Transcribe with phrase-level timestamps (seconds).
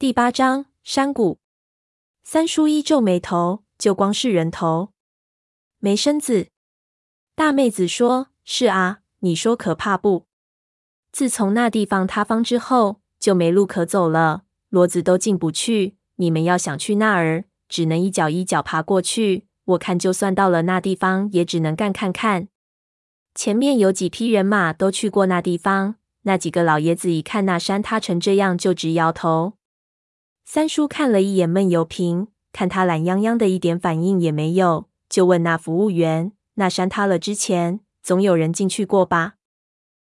[0.00, 1.40] 第八章山谷。
[2.22, 4.92] 三叔一皱眉头，就光是人头，
[5.80, 6.50] 没身子。
[7.34, 10.26] 大妹子说：“是啊，你说可怕不？
[11.10, 15.96] 自从那地方塌方之后，就没路可走了，骡子都进不去。
[16.14, 19.48] 你们要想去那儿，只能一脚一脚爬过去。
[19.64, 22.46] 我看，就算到了那地方，也只能干看看。
[23.34, 29.54] 前面有几匹人马都去过那地方，那几个老爷子一看那山塌成这样，就直摇头。”
[30.50, 39.34] 三叔看了一眼闷油瓶，看他懒洋洋的，一点反应也没有，就问那服务员：“那山塌了之前，总有人进去过吧？”“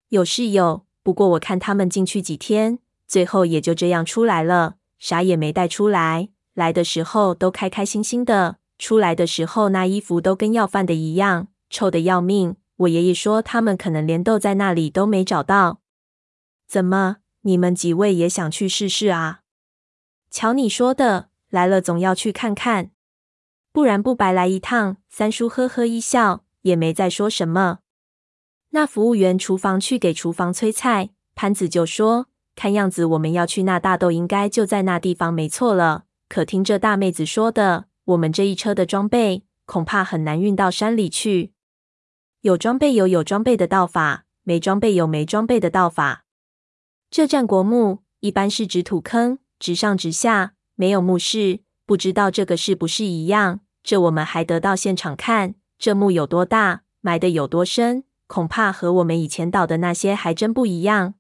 [0.10, 6.30] 有是有，不过我看他们进去几天，最后也就这样出来了，啥也没带出来。
[6.56, 12.56] 来的时候都开开心心的，出来的时候那衣服都跟要饭的一样，臭的要命。
[12.78, 15.82] 我爷爷说他们可能连豆在那里都没找到。
[16.68, 19.42] 怎么，你们几位也想去试试啊？”
[20.34, 22.90] 瞧你说的，来了总要去看看，
[23.72, 24.98] 不然不白来一趟。
[25.08, 27.82] 三叔呵呵一笑，也没再说什么。
[28.72, 36.06] 那服务员厨房去给厨房催菜，潘子就说：“看样子我们要去那大豆，应该就在那地方，没错了。
[36.28, 41.54] 可听这大妹子说的，我们这一车的装备恐怕很难运到山里去。
[42.42, 46.26] 有装备有有装备的道法，没装备有没装备的道法。
[47.12, 53.62] 这战国墓一般是指土坑。”直上直下，没有墓室，不知道这个是不是一样？
[53.82, 61.14] 这我们还得到现场看，这墓有多大，埋得有多深，恐怕和我们以前倒的那些还真不一样。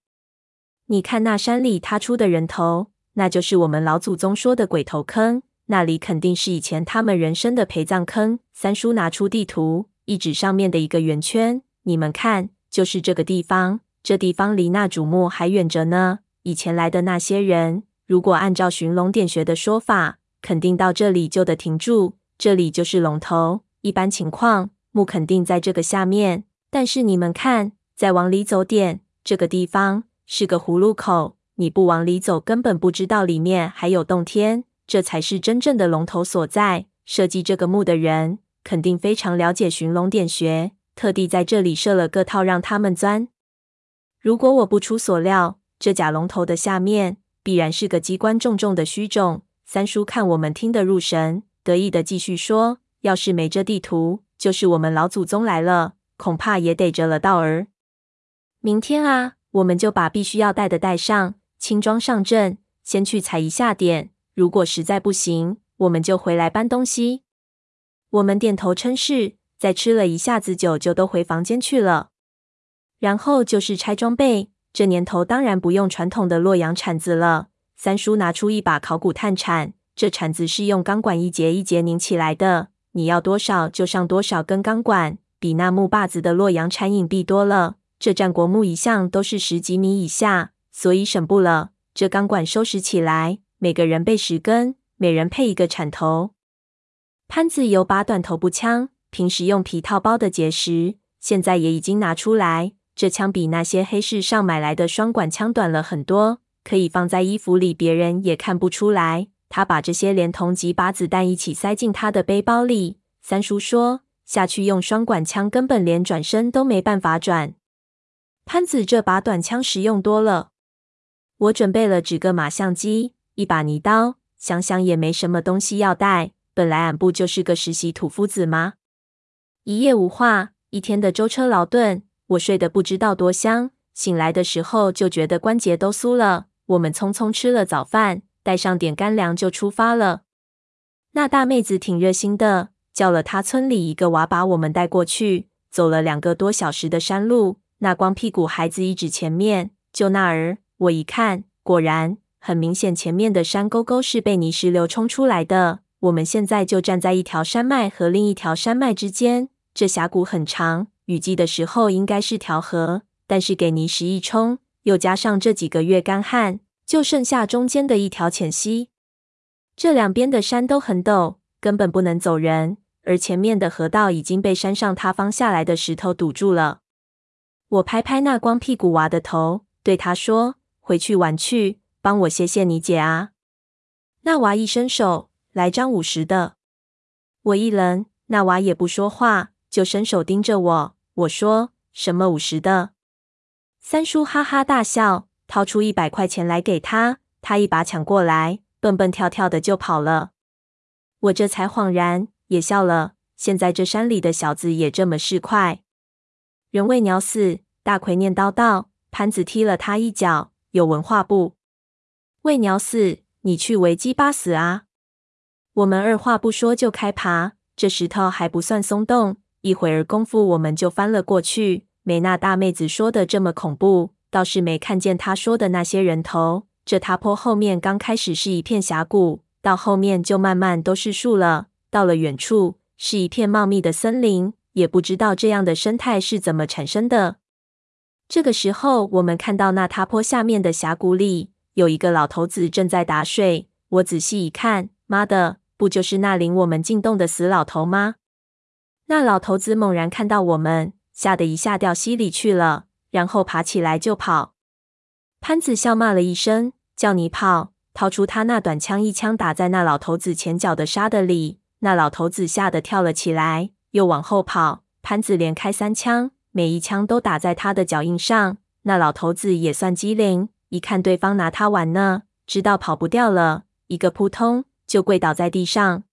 [0.88, 8.40] 你看那山里塌出的人头，那就是我们老祖宗说的鬼头坑，那里肯定是以前他们人生的陪葬坑。
[8.52, 13.80] 三叔拿出地图，一指上面的一个圆圈，你们看，就是这个地方。
[14.04, 16.20] 这地方离那主墓还远着呢。
[16.42, 17.84] 以前来的那些人。
[18.14, 22.14] 如果按照寻龙点穴的说法，肯定到这里就得停住。
[22.38, 23.62] 这里就是龙头。
[23.82, 26.44] 一般情况，墓肯定在这个下面。
[26.70, 31.38] 但是你们看，再往里走点，这个地方是个葫芦口。
[31.56, 34.66] 你不往里走，根本不知道里面还有洞天。
[34.86, 36.86] 这才是真正的龙头所在。
[37.06, 43.30] 设计这个墓的人肯定非常了解寻龙点穴，特地在这里设了个套让他们钻。
[44.22, 47.18] 如果我不出所料，这假龙头的下面。
[47.44, 49.44] 必然是个机关重重的虚冢。
[49.66, 57.68] 三叔看我们听得入神，得意的继续说：“要是没这地图，就是我们老祖宗来了，恐怕也得折了道儿。
[58.60, 64.12] 明天啊，我们就把必须要带的带上，轻装上阵，先去踩一下点。
[64.34, 67.24] 如果实在不行，我们就回来搬东西。”
[68.12, 72.12] 我们点头称是，再吃了一下子酒，就都回房间去了。
[73.00, 74.53] 然后就是拆装备。
[74.74, 77.50] 这年头当然不用传统的洛阳铲子了。
[77.78, 87.76] 三叔拿出一把考古探铲，这铲子是用钢管一节一节拧起来的，你要多少就上多少根钢管，比那木把子的洛阳铲隐蔽多了。
[88.00, 91.70] 这战国墓一向都是十几米以下，所以省布了。
[91.94, 96.32] 这钢管收拾起来，每个人备十根，每人配一个铲头。
[97.28, 102.74] 潘子有把短头步枪，平时用皮套包的结实，现在也已经拿出来。
[102.96, 109.30] 这枪比那些黑市上买来的双管枪短了很多，可以放在衣服里，别人也看不出来。
[109.50, 112.98] 他把这些连同几把子弹一起塞进他的背包里。
[113.22, 117.54] 三叔说：“下去用双管枪，根本连转身都没办法转。”
[118.46, 120.50] 潘子这把短枪实用多了。
[121.38, 126.32] 我准备了几个马相机，一把泥刀，想想也没什么东西要带。
[126.54, 128.74] 本来俺不就是个实习土夫子吗？
[129.64, 132.04] 一夜无话，一天的舟车劳顿。
[132.34, 136.46] 我睡得不知道多香，醒来的时候就觉得关节都酥了。
[136.68, 140.22] 我们匆匆吃了早饭，带上点干粮就出发了。
[141.12, 145.48] 那大妹子挺热心的，叫了她村里一个娃把我们带过去。
[145.70, 150.60] 走了两个多小时的山路，那光屁股孩子一指前面，就那儿。
[150.78, 155.80] 我一看，果然很明显，前面的山沟沟是被泥石流冲出来的。
[156.02, 160.88] 我们现在就站在一条山脉和另一条山脉之间，这峡谷很长。
[161.06, 168.90] 雨季的时候应该是条河，但是给泥石一冲，又加上这几个月干旱，就剩下中间的一条浅溪。
[169.76, 176.80] 这两边的山都很陡，根本不能走人，而前面的河道已经被山上塌方下来的石头堵住了。
[177.68, 183.32] 我拍拍那光屁股娃的头，对他说：“回去玩去，帮我谢谢你姐啊。”
[184.22, 186.56] 那娃一伸手，来张五十的。
[187.42, 189.50] 我一愣，那娃也不说话。
[189.74, 192.92] 就伸手盯着我，我说：“什么五十的？”
[193.80, 200.32] 三叔哈哈大笑，掏出一百块钱来给他，他一把抢过来，蹦蹦跳跳的就跑了。
[201.20, 203.14] 我这才恍然，也笑了。
[203.36, 205.80] 现在这山里的小子也这么市侩。
[206.72, 208.90] 人为鸟死，大奎念叨道。
[209.12, 211.54] 潘子踢了他一脚，有文化不？
[212.42, 214.86] 为鸟死，你去为鸡巴死啊！
[215.74, 221.86] 我们二话不说就开爬，这石头还不算松动，一会儿功夫我们就翻了过去。
[222.04, 226.64] 没那大妹子说的这么恐怖，倒是没看见她说的那些人头。
[226.84, 231.68] 这塌坡后面刚开始是一片峡谷，到后面就慢慢都是树了。
[231.90, 237.38] 到了远处是一片茂密的森林，也不知道这样的生态是怎么产生的。
[238.28, 243.70] 这个时候，我们看到那塌坡下面的峡谷里有一个老头子正在打水。
[243.88, 248.16] 我仔细一看，妈的，不就是那领我们进洞的死老头吗？
[249.08, 254.54] 那老头子猛然看到我们，吓得一下掉溪里去了，然后爬起来就跑。
[255.42, 261.60] 潘子笑骂了一声，叫你跑，掏出他那短枪，一枪打在那老头子前脚的沙子里。
[261.80, 264.84] 那老头子吓得跳了起来，又往后跑。
[265.02, 268.58] 潘子连开三枪，每一枪都打在他的脚印上。
[268.84, 276.04] 那老头子也算机灵，一看对方拿他玩呢，知道跑不掉了，一个扑通就跪倒在地上。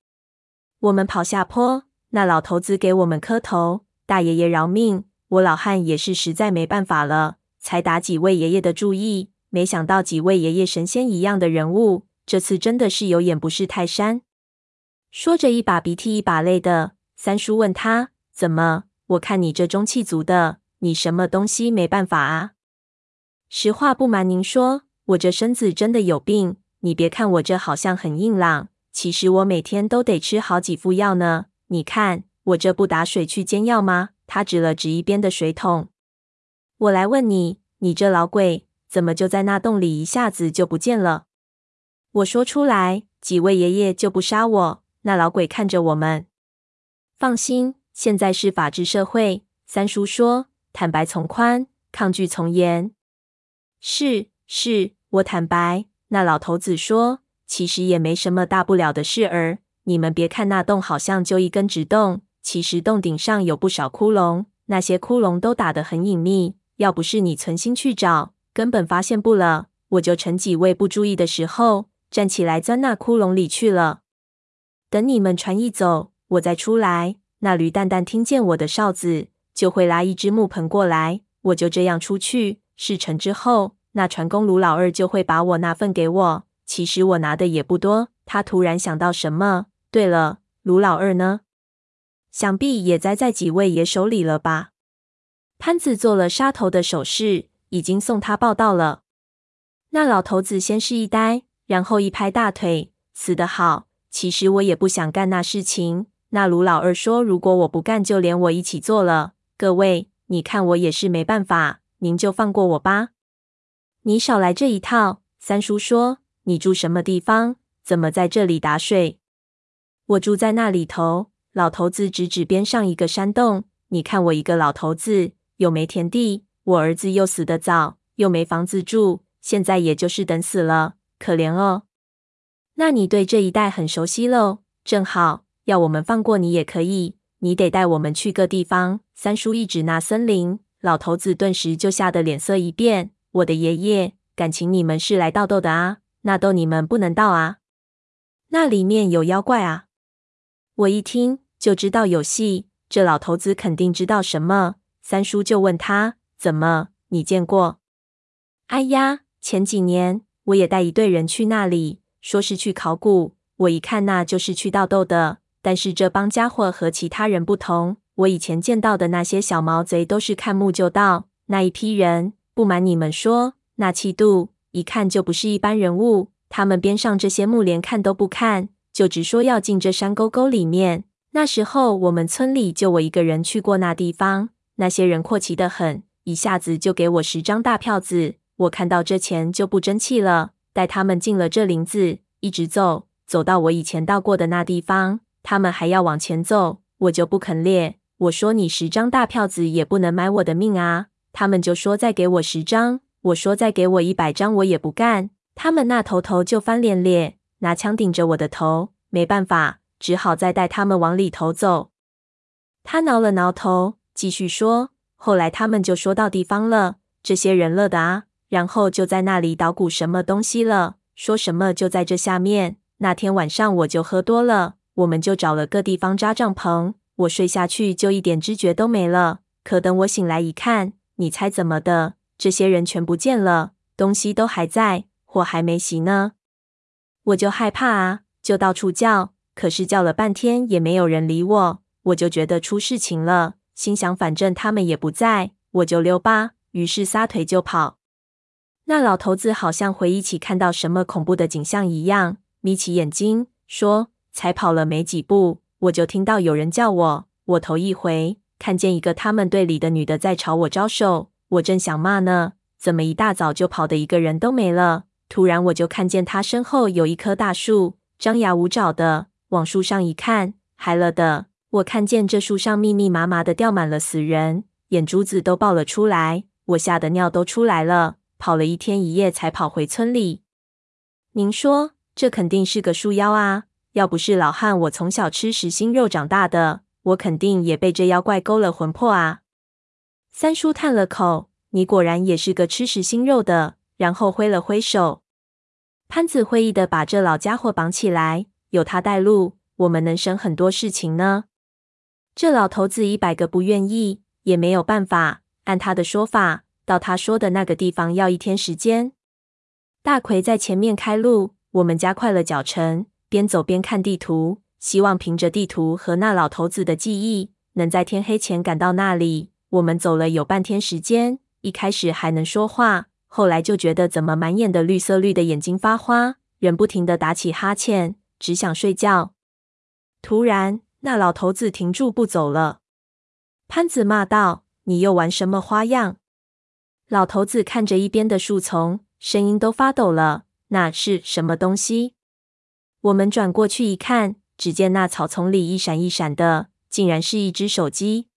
[0.81, 7.37] 我们跑下坡，那老头子给我们磕头：“大爷爷饶命！”我老汉也是实在没办法了。
[7.61, 14.23] 才打几位爷爷的主意，没想到几位爷爷神仙一样的人物，这次真的是有眼不识泰山。
[15.11, 18.85] 说着，一把鼻涕一把泪的，三叔问他：“怎么？
[19.09, 22.53] 我看你这中气足的，你什么东西没办法啊？”
[23.51, 26.57] 实话不瞒您说，我这身子真的有病。
[26.81, 31.47] 你别看我这好像很硬朗，其实我每天都得吃好几副药呢。
[31.73, 34.11] 你看我这不打水去煎药吗？
[34.27, 35.89] 他指了指一边的水桶。
[36.79, 41.27] 我来问你，你这老鬼怎么就在那洞里一下子就不见了？
[42.11, 44.83] 我说出来，几位爷爷就不杀我。
[45.03, 46.27] 那老鬼看着我们，
[47.19, 49.45] 放心，现在是法治社会。
[49.65, 52.91] 三叔说：“坦白从宽，抗拒从严。”
[53.79, 55.87] 是是，我坦白。
[56.09, 59.61] 那老头子说：“其实也没什么大不了的事儿。
[59.85, 69.67] 你们别看那洞好像就一根直洞，其实洞顶上有不少窟窿，那些窟窿都打得很隐秘。”要不是你存心去找，根本发现不了。
[69.91, 74.01] 我就趁几位不注意的时候，站起来钻那窟窿里去了。
[74.89, 77.17] 等你们船一走，我再出来。
[77.41, 81.21] 那驴蛋蛋听见我的哨子，就会拉一只木盆过来。
[81.43, 82.61] 我就这样出去。
[82.79, 86.45] 事成之后，那船工卢老二就会把我那份给我。
[86.65, 88.09] 其实我拿的也不多。
[88.33, 89.67] 他突然想到什么？
[89.91, 91.41] 对了，卢老二呢？
[92.31, 94.71] 想必也栽在几位爷手里了吧？
[95.59, 99.03] 潘子做了杀头的手势，已经送他报到了。
[99.89, 103.89] 那老头子先是一呆，然后一拍大腿：“死得好！
[104.13, 106.07] 其实我也不想干那事情。
[106.29, 109.33] 那卢老二说，如果我不干，就连我一起做了。
[109.59, 113.09] 各位，你看我也是没办法，您就放过我吧。”
[114.03, 115.23] 你少来这一套。
[115.41, 117.57] 三叔说：“你住什么地方？
[117.91, 119.19] 怎么在这里打水？”
[120.07, 121.33] 我住在那里头。
[121.53, 123.65] 老头子指指边上一个山洞。
[123.89, 125.33] 你看我一个老头子。
[125.57, 131.83] 又没田地，我儿子又死得早，又没房子住，现在也就是等死了，可怜哦。
[132.77, 134.61] 那你对这一带很熟悉喽？
[134.85, 139.01] 正好，要我们放过你也可以，你得带我们去个地方。
[139.15, 143.11] 三叔一指那森林，老头子顿时就吓得脸色一变。
[143.33, 145.99] 我的爷爷，感情你们是来盗豆的啊？
[146.23, 147.59] 那豆你们不能盗啊，
[148.53, 149.85] 那里面有妖怪啊！
[150.75, 154.77] 我一听就知道有戏，这老头子肯定知道什么。
[155.03, 156.89] 三叔就问他：“怎么？
[157.11, 157.79] 你见过？”
[158.67, 163.37] 哎呀，前几年我也带一队人去那里，说是去考古。
[163.57, 165.39] 我一看，那就是去盗豆的。
[165.63, 171.29] 但是这帮家伙和其他人不同，我以前见到的那些小毛贼都是看木就盗。
[171.47, 176.31] 那一批人，不瞒你们说，那气度一看就不是一般人物。
[176.51, 181.05] 他们边上这些木连看都不看，就直说要进这山沟沟里面。
[181.31, 184.51] 那时候我们村里就我一个人去过那地方。
[184.77, 188.35] 那些人阔气得很，一下子就给我十张大票子。
[188.57, 197.97] 我看到这钱就不争气了，带他们进了这林子，一直走，走到我以前到过的那地方，他们还要往前走，我就不肯列。
[198.19, 201.07] 我说你十张大票子也不能买我的命啊！
[201.33, 205.31] 他们就说再给我十张，我说再给我一百张我也不干。
[205.63, 211.91] 他们那头头就翻脸咧，拿枪顶着我的头，没办法，只好再带他们往里头走。
[212.83, 213.97] 他挠了挠头。
[214.15, 222.79] 继续说，后来他们就说到地方了，这些人乐的啊，然后就在那里捣鼓什么东西了，说什么就在这下面。
[222.97, 226.95] 那天晚上我就喝多了，我们就找了个地方扎帐篷。
[227.17, 229.41] 我睡下去就一点知觉都没了。
[229.63, 232.15] 可等我醒来一看，你猜怎么的？
[232.39, 236.33] 这些人全不见了，东西都还在，火还没熄呢。
[237.23, 246.51] 我就害怕啊，就到处叫，可是叫了半天也没有人理我，我就觉得出事情了，心想反正他们也不在，我就溜吧。
[246.73, 247.99] 于是撒腿就跑。
[248.87, 257.25] 那老头子好像回忆起看到什么恐怖的景象一样，眯起眼睛说：“才跑了没几步，我就听到有人叫我。
[257.45, 265.05] 我头一回看见一个他们队里的女的在朝我招手，我正想骂呢，怎么一大早就跑的一个人都没了？
[265.31, 269.29] 突然我就看见他身后有一棵大树，张牙舞爪的。
[269.51, 271.47] 往树上一看，嗨了的！
[271.71, 280.43] 我看见这树上密密麻麻的吊满了死人，眼珠子都爆了出来。”我吓得尿都出来了，跑了一天一夜才跑回村里。
[281.33, 283.65] 您说这肯定是个树妖啊！
[283.93, 289.41] 要不是老汉我从小吃实心肉长大的，我肯定也被这妖怪勾了魂魄啊！
[290.33, 295.21] 三叔叹了口：“你果然也是个吃实心肉的。”然后挥了挥手，
[296.09, 301.45] 潘子会意的把这老家伙绑起来，有他带路，我们能省很多事情呢。
[302.35, 305.43] 这老头子一百个不愿意，也没有办法。
[305.65, 309.13] 按他的说法，到他说的那个地方要一天时间。
[310.03, 319.51] 大奎在前面开路，我们加快了脚程，边走边看地图，希望凭着地图和那老头子的记忆，能在天黑前赶到那里。
[319.69, 329.35] 我们走了有半天时间，一开始还能说话，后来就觉得怎么满眼的绿色绿的，眼睛发花，人不停的打起哈欠，只想睡觉。
[330.21, 332.81] 突然，那老头子停住不走了，
[333.69, 334.65] 潘子骂道。
[334.85, 336.17] 你又玩什么花样？
[337.07, 340.47] 老头子看着一边的树丛，声音都发抖了。
[340.69, 342.15] 那是什么东西？
[343.03, 348.30] 我们转过去一看，只见那草丛里一闪一闪的，竟然是一只手机。